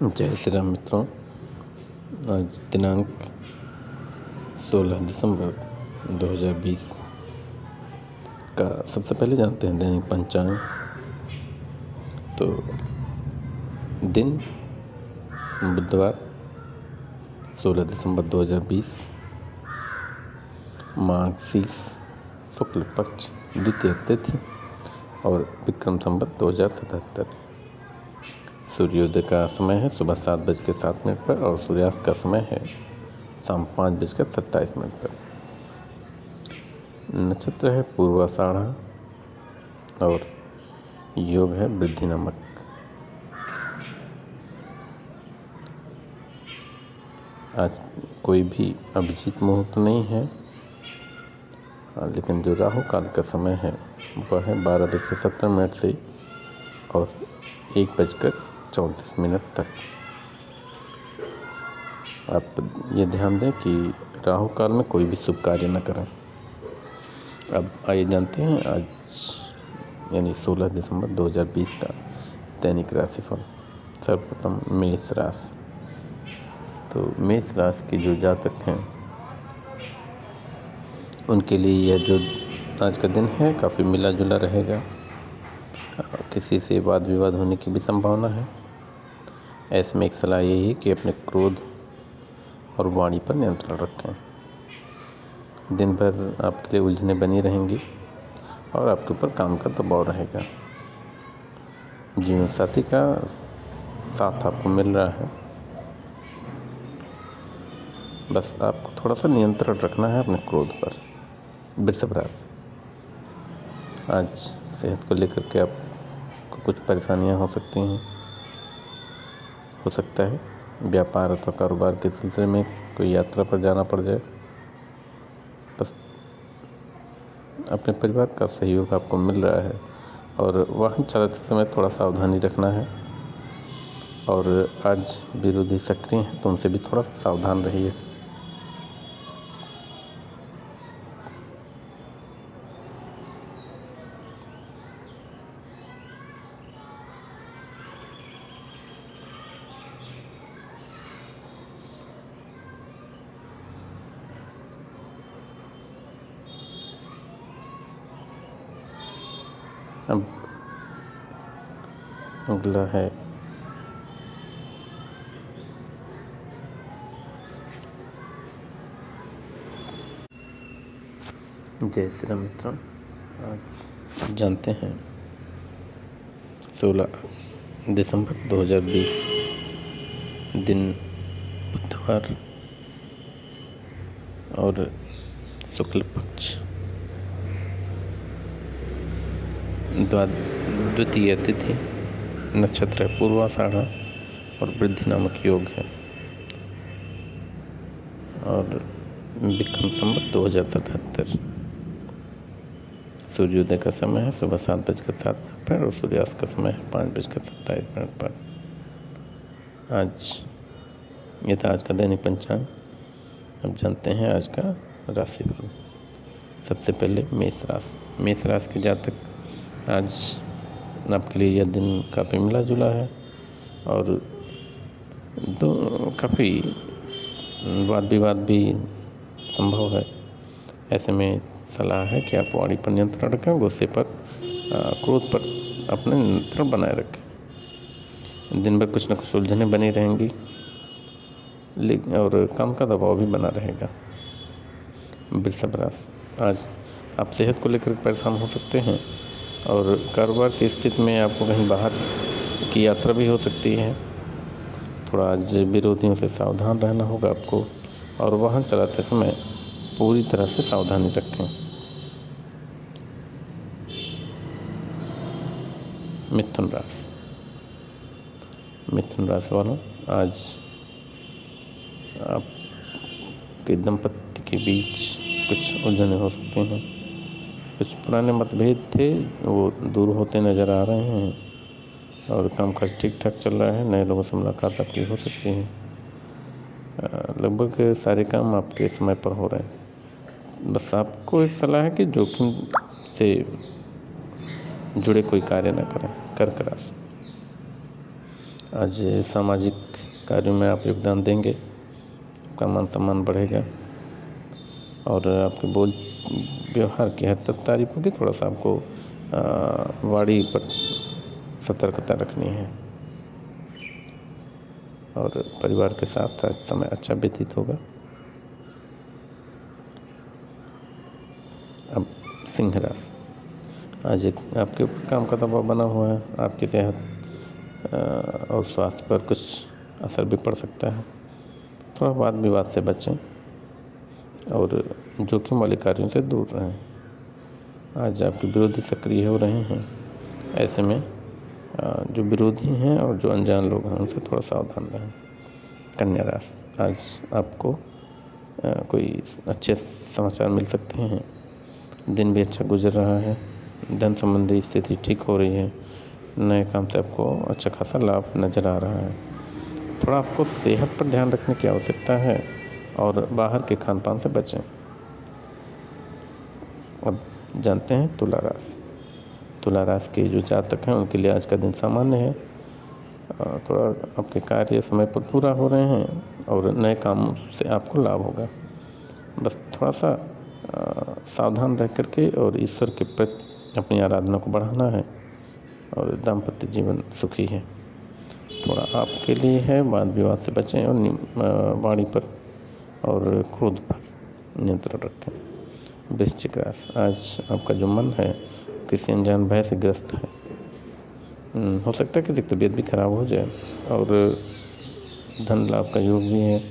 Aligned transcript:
जय 0.00 0.34
श्री 0.36 0.50
राम 0.52 0.66
मित्रों, 0.66 1.04
आज 2.30 2.58
दिनांक 2.72 3.08
16 4.62 5.00
दिसंबर 5.00 5.50
2020 6.12 6.86
का 8.58 8.68
सबसे 8.86 9.14
पहले 9.14 9.36
जानते 9.36 9.66
हैं 9.66 9.78
दैनिक 9.78 10.04
पंचांग। 10.04 10.56
तो 12.38 12.46
दिन 14.06 14.32
बुधवार 15.64 16.18
16 17.62 17.84
दिसंबर 17.84 18.28
2020 18.28 18.94
माघ 20.98 21.32
शीस 21.42 21.78
शुक्ल 22.58 22.82
पक्ष, 22.98 23.28
द्वितीय 23.56 23.92
तिथि 24.08 24.38
और 25.24 25.48
विक्रम 25.66 25.98
संवत 25.98 26.36
दो 26.40 26.48
हज़ार 26.48 26.68
सतहत्तर। 26.70 27.41
सूर्योदय 28.72 29.22
का 29.22 29.46
समय 29.46 29.74
है, 29.74 29.88
सुबह 29.88 30.14
सात 30.14 30.38
बज 30.38 30.58
के 30.58 30.72
सात 30.72 31.06
मिनट 31.06 31.18
पर 31.18 31.42
और 31.42 31.56
सूर्यास्त 31.58 32.04
का 32.04 32.12
समय 32.12 32.46
है 32.50 32.60
शाम 33.46 33.64
पाँच 33.76 33.92
बज 33.92 34.00
बजकर 34.02 34.24
सत्ताईस 34.24 34.76
मिनट 34.78 34.92
पर। 34.92 35.10
नक्षत्र 37.14 37.70
है 37.70 37.82
पूर्वाषाढ़ा 37.96 38.74
और 40.06 40.26
योग 41.18 41.52
है 41.52 41.66
वृद्धि 41.68 42.06
नमक। 42.06 42.34
आज 47.58 47.80
कोई 48.24 48.42
भी 48.42 48.74
अभिजीत 48.96 49.42
मुहूर्त 49.42 49.78
नहीं 49.78 50.04
है, 50.04 50.22
लेकिन 52.14 52.42
जो 52.42 52.54
राहु 52.54 52.82
काल 52.82 53.06
का 53.06 53.22
समय 53.22 53.58
है, 53.62 53.76
वह 54.32 54.44
है 54.44 54.62
बारह 54.64 54.86
बज 54.86 55.00
के 55.08 55.16
सत्तर 55.16 55.48
मिनट 55.48 55.74
से 55.74 55.98
और 56.94 57.08
एक 57.76 57.88
बजकर 57.98 58.51
चौंतीस 58.72 59.18
मिनट 59.18 59.40
तक। 59.56 59.66
आप 62.30 62.90
ये 62.92 63.06
ध्यान 63.06 63.38
दें 63.38 63.52
कि 63.52 63.94
राहु 64.26 64.48
काल 64.48 64.72
में 64.72 64.82
कोई 64.84 65.04
भी 65.04 65.16
शुभ 65.16 65.36
कार्य 65.36 65.68
न 65.68 65.80
करें। 65.80 66.06
अब 67.52 67.70
आइए 67.88 68.04
जानते 68.04 68.42
हैं, 68.42 68.64
आज 68.64 68.84
यानी 70.14 70.34
16 70.34 70.68
दिसंबर 70.68 71.06
2020 71.06 71.72
का 71.72 71.94
दैनिक 72.62 72.92
राशिफल, 72.92 73.44
सर्वप्रथम 74.06 74.60
मेष 74.70 75.12
राशि। 75.12 75.50
तो 76.92 77.14
मेष 77.18 77.54
राशि 77.54 77.84
के 77.90 77.96
जो 77.96 78.14
जातक 78.14 78.52
हैं, 78.52 78.88
उनके 81.28 81.58
लिए 81.58 81.92
यह 81.92 81.98
जो 81.98 82.18
आज 82.86 82.96
का 82.96 83.08
दिन 83.08 83.26
है, 83.26 83.54
काफ़ी 83.54 83.84
मिला 83.84 84.10
जुला 84.12 84.36
रहेगा। 84.36 84.82
किसी 86.32 86.60
से 86.60 86.80
वाद 86.80 87.06
विवाद 87.06 87.34
होने 87.34 87.56
की 87.56 87.70
भी 87.70 87.80
संभावना 87.80 88.28
है। 88.28 88.61
ऐसे 89.72 89.98
में 89.98 90.06
एक 90.06 90.12
सलाह 90.12 90.40
यही 90.40 90.68
है 90.68 90.74
कि 90.74 90.90
अपने 90.90 91.12
क्रोध 91.12 91.60
और 92.78 92.86
वाणी 92.86 93.18
पर 93.18 93.34
नियंत्रण 93.34 93.76
रखें। 93.76 94.16
दिन 95.76 95.92
भर 95.92 96.36
आपके 96.44 96.68
लिए 96.70 96.80
उलझने 96.80 97.14
बनी 97.14 97.40
रहेंगी 97.40 97.80
और 98.74 98.88
आपके 98.88 99.14
ऊपर 99.14 99.30
काम 99.30 99.56
का 99.56 99.70
दबाव 99.70 100.02
रहेगा। 100.02 100.42
जीवन 102.18 102.46
साथी 102.46 102.82
का 102.82 103.26
साथ 104.14 104.42
आपको 104.42 104.68
मिल 104.68 104.96
रहा 104.96 105.08
है। 105.08 105.30
बस 108.32 108.56
आपको 108.62 109.04
थोड़ा 109.04 109.14
सा 109.14 109.28
नियंत्रण 109.28 109.76
रखना 109.76 110.08
है 110.08 110.22
अपने 110.22 110.38
क्रोध 110.38 110.68
पर। 110.68 110.92
वृषभ 111.78 112.12
राशि। 112.12 112.44
आज 114.12 114.28
सेहत 114.80 115.04
को 115.04 115.14
लेकर 115.14 115.42
के 115.42 115.58
आपको 115.58 116.62
कुछ 116.62 116.78
परेशानियाँ 116.78 117.38
हो 117.38 117.48
सकती 117.48 117.80
हैं। 117.80 118.11
हो 119.84 119.90
सकता 119.90 120.24
है। 120.24 120.40
व्यापार 120.82 121.30
अथवा 121.30 121.50
कारोबार 121.50 121.94
के 121.94 122.10
सिलसिले 122.10 122.46
में 122.46 122.64
कोई 122.96 123.10
यात्रा 123.10 123.44
पर 123.44 123.60
जाना 123.60 123.82
पड़ 123.82 124.00
जाए। 124.00 124.20
बस 125.80 125.94
अपने 127.70 127.94
परिवार 127.94 128.26
का 128.38 128.46
सहयोग 128.46 128.92
आपको 128.94 129.16
मिल 129.16 129.44
रहा 129.44 129.60
है 129.60 129.80
और 130.40 130.66
वाहन 130.70 131.04
चलाते 131.04 131.44
समय 131.44 131.64
थोड़ा 131.76 131.88
सावधानी 131.88 132.38
रखना 132.38 132.68
है। 132.68 132.86
और 134.28 134.48
आज 134.86 135.18
विरोधी 135.36 135.78
सक्रिय 135.78 136.20
हैं 136.20 136.40
तो 136.40 136.48
उनसे 136.48 136.68
भी 136.68 136.78
थोड़ा 136.78 137.02
सा 137.02 137.12
सावधान 137.12 137.62
रहिए। 137.62 137.92
अगला 162.62 162.82
है। 162.86 163.08
जय 171.84 172.08
श्री 172.10 172.28
राम 172.28 172.38
मित्रों, 172.38 172.74
आज 173.42 174.36
जानते 174.38 174.70
हैं 174.82 174.92
16 176.72 177.08
दिसंबर 177.90 178.48
2020 178.48 179.16
दिन 180.66 180.84
बुधवार 181.72 182.36
और 184.58 184.84
शुक्ल 185.76 186.02
पक्ष 186.16 186.54
द्वितीय 190.12 191.36
तिथि। 191.36 191.91
नक्षत्र 192.56 193.02
है, 193.02 193.18
पूर्वाषाढ़ा 193.18 193.80
और 194.62 194.74
वृद्धि 194.80 195.10
नामक 195.10 195.42
योग 195.46 195.62
है। 195.68 195.84
और 198.46 198.82
विक्रम 199.42 199.88
संवत 199.90 200.32
दो 200.32 200.44
हज़ार 200.46 200.68
सतहत्तर। 200.68 201.26
सूर्योदय 203.28 203.78
का 203.78 203.90
समय 203.90 204.20
है, 204.20 204.30
सुबह 204.30 204.56
सात 204.56 204.90
बजकर 204.90 205.12
सात 205.12 205.36
मिनट 205.36 205.68
पर 205.68 205.84
और 205.84 205.92
सूर्यास्त 205.92 206.38
का 206.40 206.46
समय 206.46 206.70
है 206.70 206.90
पाँच 206.90 207.08
बजकर 207.08 207.40
सत्ताईस 207.40 207.84
मिनट 207.96 208.10
पर। 208.22 208.34
आज, 209.94 210.44
ये 211.48 211.56
था 211.56 211.72
आज 211.72 211.82
का 211.82 211.94
दैनिक 211.94 212.22
पंचांग। 212.22 212.66
अब 213.64 213.76
जानते 213.76 214.10
हैं 214.10 214.32
आज 214.34 214.46
का 214.46 214.62
राशिफल। 215.08 215.70
सबसे 216.68 216.92
पहले 216.92 217.26
मेष 217.32 217.64
राशि। 217.64 218.22
मेष 218.22 218.46
राशि 218.46 218.72
के 218.72 218.80
जातक 218.80 219.90
आज 219.90 220.12
आपके 221.10 221.38
लिए 221.38 221.48
यह 221.48 221.64
दिन 221.64 222.02
काफ़ी 222.14 222.38
मिला 222.38 222.62
जुला 222.62 222.86
है। 222.86 223.08
और 223.86 224.04
दो, 225.60 225.70
काफ़ी 226.20 226.50
वाद 227.88 228.04
विवाद 228.04 228.36
भी 228.36 228.74
संभव 229.48 229.96
है। 229.96 230.06
ऐसे 230.92 231.12
में 231.12 231.40
सलाह 231.68 232.04
है 232.04 232.20
कि 232.20 232.36
आप 232.36 232.50
वाणी 232.54 232.76
पर 232.76 232.90
नियंत्रण 232.90 233.30
रखें, 233.30 233.58
गुस्से 233.58 233.86
पर 233.86 234.02
क्रोध 235.04 235.26
पर 235.26 235.40
अपने 235.90 236.16
नियंत्रण 236.16 236.70
बनाए 236.70 236.94
रखें। 236.94 238.62
दिन 238.62 238.78
भर 238.78 238.86
कुछ 238.86 239.10
न 239.10 239.14
कुछ 239.14 239.34
उलझने 239.34 239.66
बनी 239.66 239.90
रहेंगी 239.90 240.30
लेकिन 241.78 242.16
और 242.16 242.46
काम 242.58 242.74
का 242.74 242.86
दबाव 242.86 243.18
भी 243.18 243.26
बना 243.26 243.48
रहेगा। 243.48 243.88
वृषभ 245.32 245.76
राशि 245.76 246.08
आज 246.44 246.66
आप 247.20 247.30
सेहत 247.30 247.58
को 247.62 247.68
लेकर 247.68 247.94
परेशान 247.94 248.36
हो 248.36 248.46
सकते 248.46 248.78
हैं। 248.78 248.98
और 249.66 250.12
कारोबार 250.16 250.48
की 250.48 250.68
स्थिति 250.68 251.02
में 251.02 251.20
आपको 251.20 251.46
कहीं 251.46 251.68
बाहर 251.68 251.92
की 252.74 252.86
यात्रा 252.86 253.12
भी 253.12 253.26
हो 253.26 253.38
सकती 253.38 253.74
है। 253.74 253.94
थोड़ा 255.12 255.24
आज 255.24 255.58
विरोधियों 255.58 256.14
से 256.14 256.28
सावधान 256.28 256.78
रहना 256.78 257.04
होगा 257.04 257.30
आपको 257.30 257.66
और 258.20 258.34
वाहन 258.34 258.62
चलाते 258.62 259.02
समय 259.02 259.36
पूरी 259.98 260.22
तरह 260.22 260.46
से 260.46 260.62
सावधानी 260.62 261.08
रखें। 261.08 261.50
मिथुन 266.32 266.70
राशि। 266.70 267.08
मिथुन 268.94 269.28
राशि 269.28 269.54
वालों, 269.54 269.76
आज 270.08 270.56
आपके 272.22 273.76
दंपत्ति 273.76 274.50
के 274.50 274.56
बीच 274.56 275.18
कुछ 275.48 275.86
उलझने 275.86 276.16
हो 276.16 276.30
सकते 276.30 276.60
हैं। 276.60 277.01
कुछ 277.78 277.94
पुराने 277.96 278.32
मतभेद 278.32 278.82
थे, 278.94 279.08
वो 279.44 279.70
दूर 279.84 280.08
होते 280.16 280.40
नज़र 280.40 280.70
आ 280.70 280.82
रहे 280.82 281.04
हैं 281.04 281.32
और 282.30 282.48
काम 282.48 282.72
काज 282.72 282.92
ठीक 283.00 283.18
ठाक 283.22 283.34
चल 283.34 283.54
रहा 283.54 283.72
है, 283.72 283.88
नए 283.90 284.04
लोगों 284.04 284.22
से 284.22 284.36
मुलाकात 284.36 284.80
आपकी 284.80 285.04
हो 285.04 285.16
सकती 285.16 285.48
है। 285.48 285.64
लगभग 287.42 287.94
सारे 287.94 288.24
काम 288.24 288.54
आपके 288.54 288.88
समय 288.88 289.14
पर 289.14 289.32
हो 289.32 289.46
रहे 289.46 289.62
हैं। 289.62 290.72
बस 290.72 290.94
आपको 290.94 291.42
एक 291.42 291.50
सलाह 291.50 291.82
है 291.82 291.90
कि 291.90 292.04
जोखिम 292.06 292.52
से 293.18 293.34
जुड़े 294.96 295.22
कोई 295.22 295.40
कार्य 295.40 295.72
ना 295.72 295.82
करें 295.84 296.08
कर्क 296.36 296.60
राशि 296.60 296.94
आज 298.76 299.00
सामाजिक 299.26 299.74
कार्यों 300.28 300.54
में 300.54 300.68
आप 300.68 300.86
योगदान 300.86 301.22
देंगे, 301.22 301.52
आपका 301.52 302.66
मान 302.66 302.86
सम्मान 302.86 303.22
बढ़ेगा 303.24 303.64
और 305.06 305.28
आपके 305.36 305.72
बोल 305.72 305.92
व्यवहार 306.74 307.08
की 307.08 307.26
हद 307.26 307.44
तक 307.46 307.64
तारीफ़ 307.66 307.94
होगी, 307.96 308.10
थोड़ा 308.10 308.32
सा 308.32 308.46
आपको 308.46 308.74
वाणी 310.10 310.42
पर 310.54 310.68
सतर्कता 311.68 312.14
रखनी 312.14 312.48
है। 312.48 312.70
और 315.16 315.42
परिवार 315.62 315.92
के 315.92 316.06
साथ 316.06 316.46
समय 316.66 316.88
अच्छा 316.92 317.14
व्यतीत 317.14 317.56
होगा। 317.56 317.76
अब 321.92 322.06
सिंह 322.48 322.78
राशि। 322.78 323.10
आज 324.08 324.24
एक 324.26 324.36
आपके 324.58 324.84
ऊपर 324.84 325.06
काम 325.08 325.26
का 325.26 325.36
दबाव 325.36 325.62
बना 325.62 325.84
हुआ 325.84 326.08
है, 326.08 326.22
आपकी 326.38 326.66
सेहत 326.66 328.48
और 328.50 328.64
स्वास्थ्य 328.64 329.04
पर 329.10 329.18
कुछ 329.18 329.38
असर 330.02 330.24
भी 330.24 330.36
पड़ 330.36 330.54
सकता 330.54 330.90
है। 330.90 331.04
थोड़ा 332.00 332.12
वाद 332.12 332.34
विवाद 332.34 332.66
से 332.66 332.80
बचें, 332.80 333.16
और 334.52 334.94
जोखिम 335.20 335.58
वाले 335.60 335.76
कार्यों 335.76 336.08
से 336.08 336.20
दूर 336.22 336.46
रहें। 336.52 336.74
आज 337.96 338.22
आपके 338.22 338.46
विरोधी 338.46 338.80
सक्रिय 338.80 339.24
हो 339.26 339.36
रहे 339.36 339.60
हैं। 339.62 339.80
ऐसे 340.54 340.82
में 340.82 341.02
जो 342.10 342.22
विरोधी 342.22 342.68
हैं 342.68 342.96
और 342.98 343.16
जो 343.16 343.28
अनजान 343.28 343.68
लोग 343.70 343.86
हैं, 343.86 343.96
उनसे 343.96 344.20
थोड़ा 344.20 344.40
सावधान 344.40 344.86
रहें। 344.86 345.10
कन्या 345.98 346.24
राशि, 346.24 346.54
आज 346.80 346.96
आपको 347.34 347.74
कोई 348.64 349.22
अच्छे 349.48 349.74
समाचार 349.74 350.48
मिल 350.48 350.64
सकते 350.64 351.02
हैं। 351.02 351.22
दिन 352.08 352.32
भी 352.34 352.40
अच्छा 352.40 352.64
गुजर 352.64 352.92
रहा 352.92 353.18
है। 353.18 353.36
धन 353.92 354.14
संबंधी 354.14 354.60
स्थिति 354.62 354.96
ठीक 355.04 355.22
हो 355.22 355.36
रही 355.36 355.54
है। 355.54 355.72
नए 356.38 356.64
काम 356.64 356.86
से 356.86 356.98
आपको 356.98 357.30
अच्छा 357.44 357.70
खासा 357.70 357.98
लाभ 357.98 358.32
नज़र 358.36 358.66
आ 358.68 358.76
रहा 358.78 358.98
है। 358.98 359.14
थोड़ा 359.98 360.18
आपको 360.18 360.44
सेहत 360.44 360.96
पर 361.00 361.06
ध्यान 361.06 361.32
रखने 361.32 361.54
की 361.54 361.68
आवश्यकता 361.68 362.16
है 362.18 362.42
और 362.98 363.26
बाहर 363.32 363.62
के 363.62 363.76
खान 363.76 364.00
पान 364.00 364.18
से 364.18 364.28
बचें। 364.28 364.60
जानते 367.56 367.94
हैं 367.94 368.16
तुला 368.16 368.38
राशि। 368.38 368.78
तुला 369.64 369.82
राशि 369.84 370.10
के 370.14 370.22
जो 370.28 370.40
जातक 370.40 370.86
हैं, 370.86 370.94
उनके 370.94 371.18
लिए 371.18 371.30
आज 371.32 371.46
का 371.46 371.56
दिन 371.56 371.72
सामान्य 371.72 372.16
है। 372.16 372.32
थोड़ा 373.60 373.84
आपके 374.18 374.40
कार्य 374.40 374.80
समय 374.80 375.06
पर 375.06 375.20
पूरा 375.20 375.50
हो 375.50 375.68
रहे 375.68 375.88
हैं 375.88 376.44
और 376.46 376.70
नए 376.72 376.94
काम 376.94 377.34
से 377.54 377.68
आपको 377.68 378.02
लाभ 378.02 378.22
होगा। 378.22 378.48
बस 379.42 379.58
थोड़ा 379.74 379.90
सा 379.90 380.16
सावधान 381.26 381.76
रह 381.76 381.86
करके 381.86 382.28
और 382.30 382.60
ईश्वर 382.62 382.90
के 382.90 383.04
प्रति 383.04 383.78
अपनी 383.78 384.00
आराधना 384.00 384.38
को 384.38 384.50
बढ़ाना 384.50 384.88
है 384.90 385.04
और 385.98 386.16
दाम्पत्य 386.24 386.66
जीवन 386.66 387.02
सुखी 387.20 387.46
है। 387.46 387.60
थोड़ा 388.66 388.82
आपके 389.00 389.34
लिए 389.34 389.58
है 389.60 389.80
वाद 389.80 390.08
विवाद 390.08 390.38
से 390.38 390.52
बचें 390.52 390.84
और 390.86 391.80
वाणी 391.84 392.04
पर 392.04 392.28
और 393.04 393.42
क्रोध 393.58 393.78
पर 393.78 394.02
नियंत्रण 394.62 395.00
रखें। 395.00 395.61
वृश्चिक 396.10 396.58
आज 396.96 397.40
आपका 397.50 397.74
जो 397.74 397.86
मन 397.86 398.12
है 398.12 398.32
किसी 398.90 399.12
अनजान 399.12 399.48
भय 399.48 399.62
से 399.62 399.76
ग्रस्त 399.76 400.08
है। 400.14 400.28
हम्म, 401.54 401.78
हो 401.78 401.92
सकता 401.92 402.20
है 402.20 402.26
किसी 402.26 402.42
तबीयत 402.42 402.72
भी 402.72 402.82
खराब 402.82 403.10
हो 403.10 403.24
जाए 403.24 403.50
और 403.90 404.06
धन 405.48 405.68
लाभ 405.70 405.90
का 405.94 406.00
योग 406.00 406.20
भी 406.20 406.40
है। 406.40 406.64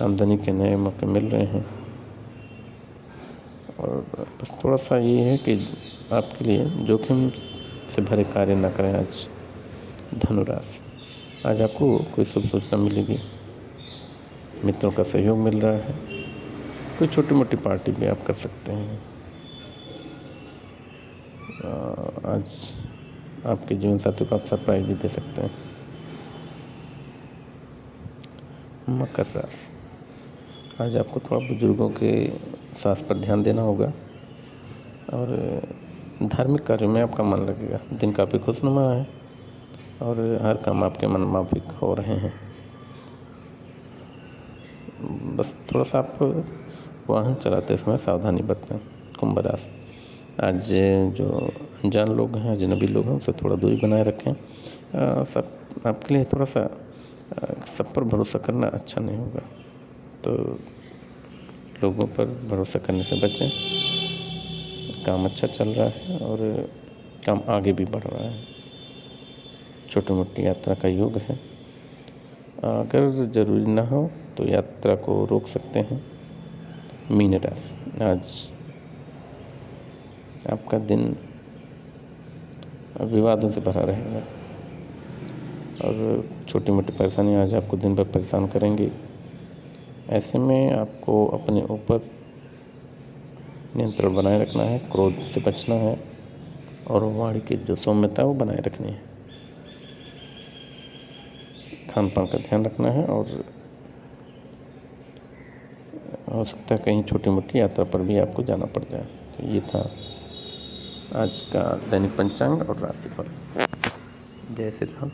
आमदनी 0.00 0.36
के 0.36 0.52
नए 0.52 0.76
मौके 0.76 1.06
मिल 1.06 1.24
रहे 1.24 1.44
हैं। 1.44 1.66
और 3.80 4.06
बस 4.42 4.50
थोड़ा 4.64 4.76
सा 4.76 4.98
ये 4.98 5.20
है 5.20 5.36
कि 5.36 5.68
आपके 6.12 6.44
लिए 6.44 6.64
जोखिम 6.64 7.30
से 7.88 8.02
भरे 8.02 8.24
कार्य 8.24 8.54
ना 8.54 8.70
करें 8.70 8.92
आज 8.92 9.28
धनुराशि। 10.14 10.80
आज 11.48 11.62
आपको 11.62 11.98
कोई 11.98 12.24
शुभ 12.24 12.42
सूचना 12.42 12.78
मिलेगी। 12.78 13.18
मित्रों 14.64 14.92
का 14.92 15.02
सहयोग 15.02 15.38
मिल 15.38 15.60
रहा 15.60 15.72
है। 15.72 16.21
कोई 16.98 17.08
छोटी 17.08 17.34
मोटी 17.34 17.56
पार्टी 17.56 17.92
भी 17.92 18.06
आप 18.06 18.24
कर 18.26 18.34
सकते 18.34 18.72
हैं। 18.72 18.98
आज 22.26 22.72
आपके 23.46 23.74
जीवन 23.74 23.98
साथी 23.98 24.24
को 24.24 24.34
आप 24.34 24.46
सरप्राइज़ 24.46 24.86
भी 24.86 24.94
दे 24.94 25.08
सकते 25.08 25.42
हैं। 25.42 25.50
मकर 28.90 29.26
राशि। 29.26 30.84
आज 30.84 30.96
आपको 30.96 31.20
थोड़ा 31.20 31.46
बुज़ुर्गों 31.48 31.88
के 31.90 32.12
स्वास्थ्य 32.74 33.06
पर 33.06 33.18
ध्यान 33.18 33.42
देना 33.42 33.62
होगा 33.62 33.92
और 35.14 35.28
धार्मिक 36.22 36.62
कार्यों 36.66 36.90
में 36.90 37.02
आपका 37.02 37.24
मन 37.24 37.38
लगेगा। 37.38 37.80
दिन 37.92 38.12
काफ़ी 38.12 38.38
खुशनुमा 38.38 38.88
है 38.92 39.06
और 40.02 40.20
हर 40.42 40.56
काम 40.56 40.84
आपके 40.84 41.06
मन 41.06 41.20
माफिक 41.32 41.72
हो 41.82 41.94
रहे 41.94 42.16
हैं। 42.16 42.34
बस 45.36 45.56
थोड़ा 45.74 45.84
सा 45.84 45.98
आप 45.98 46.18
वाहन 47.08 47.34
चलाते 47.34 47.76
समय 47.76 47.96
सावधानी 47.98 48.42
बरतें 48.42 48.78
कुंभ 49.20 49.38
राशि 49.38 49.70
आज 50.40 50.68
जो 51.16 51.28
अनजान 51.84 52.08
लोग 52.08 52.36
हैं, 52.36 52.50
अजनबी 52.52 52.86
लोग 52.86 53.04
हैं, 53.04 53.12
उनसे 53.12 53.32
थोड़ा 53.32 53.56
दूरी 53.56 53.76
बनाए 53.76 54.02
रखें। 54.04 55.24
सब, 55.24 55.50
आपके 55.86 56.14
लिए 56.14 56.24
थोड़ा 56.24 56.44
सा 56.44 56.62
सब 57.66 57.92
पर 57.94 58.04
भरोसा 58.04 58.38
करना 58.38 58.66
अच्छा 58.68 59.00
नहीं 59.00 59.16
होगा। 59.16 59.42
तो 60.24 60.32
लोगों 61.82 62.06
पर 62.06 62.26
भरोसा 62.50 62.78
करने 62.78 63.04
से 63.04 63.16
बचें। 63.16 63.50
काम 65.04 65.24
अच्छा 65.24 65.46
चल 65.46 65.68
रहा 65.68 65.88
है 65.88 66.18
और 66.18 66.38
काम 67.26 67.42
आगे 67.48 67.72
भी 67.72 67.84
बढ़ 67.84 68.02
रहा 68.02 68.28
है। 68.30 68.44
छोटी 69.90 70.14
मोटी 70.14 70.46
यात्रा 70.46 70.74
का 70.74 70.88
योग 70.88 71.16
है। 71.18 71.34
अगर 72.64 73.10
ज़रूरी 73.32 73.66
ना 73.66 73.82
हो 73.82 74.10
तो 74.36 74.46
यात्रा 74.46 74.94
को 74.96 75.24
रोक 75.24 75.46
सकते 75.46 75.80
हैं। 75.80 76.11
मीन 77.10 77.34
राशि 77.34 78.04
आज। 78.04 78.48
आपका 80.52 80.78
दिन 80.78 81.16
विवादों 83.00 83.50
से 83.50 83.60
भरा 83.60 83.80
रहेगा। 83.80 84.18
और 85.84 86.24
छोटी 86.48 86.72
मोटी 86.72 86.92
परेशानी 86.92 87.34
आज 87.34 87.54
आपको 87.54 87.76
दिन 87.76 87.94
भर 87.94 88.04
परेशान 88.04 88.46
करेंगी। 88.46 88.88
ऐसे 90.08 90.38
में 90.38 90.72
आपको 90.72 91.26
अपने 91.26 91.62
ऊपर 91.62 92.10
नियंत्रण 93.76 94.14
बनाए 94.14 94.38
रखना 94.38 94.62
है, 94.62 94.78
क्रोध 94.78 95.20
से 95.20 95.40
बचना 95.40 95.74
है, 95.74 96.04
और 96.90 97.04
वाणी 97.04 97.40
की 97.40 97.56
जो 97.56 97.76
सौम्यता 97.76 98.22
वो 98.22 98.34
बनाए 98.34 98.56
रखनी 98.56 98.88
है। 98.88 99.02
खान 101.94 102.08
पान 102.08 102.26
का 102.26 102.38
ध्यान 102.38 102.64
रखना 102.64 102.90
है 102.90 103.04
और 103.04 103.44
हो 106.32 106.44
सकता 106.44 106.74
है 106.74 106.80
कहीं 106.84 107.02
छोटी 107.04 107.30
मोटी 107.30 107.60
यात्रा 107.60 107.84
पर 107.84 108.02
भी 108.02 108.18
आपको 108.18 108.42
जाना 108.42 108.66
पड़ 108.66 108.84
जाए। 108.84 109.04
तो 109.04 109.46
ये 109.48 109.60
था 109.60 109.90
आज 111.16 111.40
का 111.40 111.62
दैनिक 111.90 112.16
पंचांग 112.16 112.68
और 112.70 112.78
राशिफल। 112.78 113.24
जय 114.54 114.70
श्री 114.70 114.86
राम। 114.86 115.10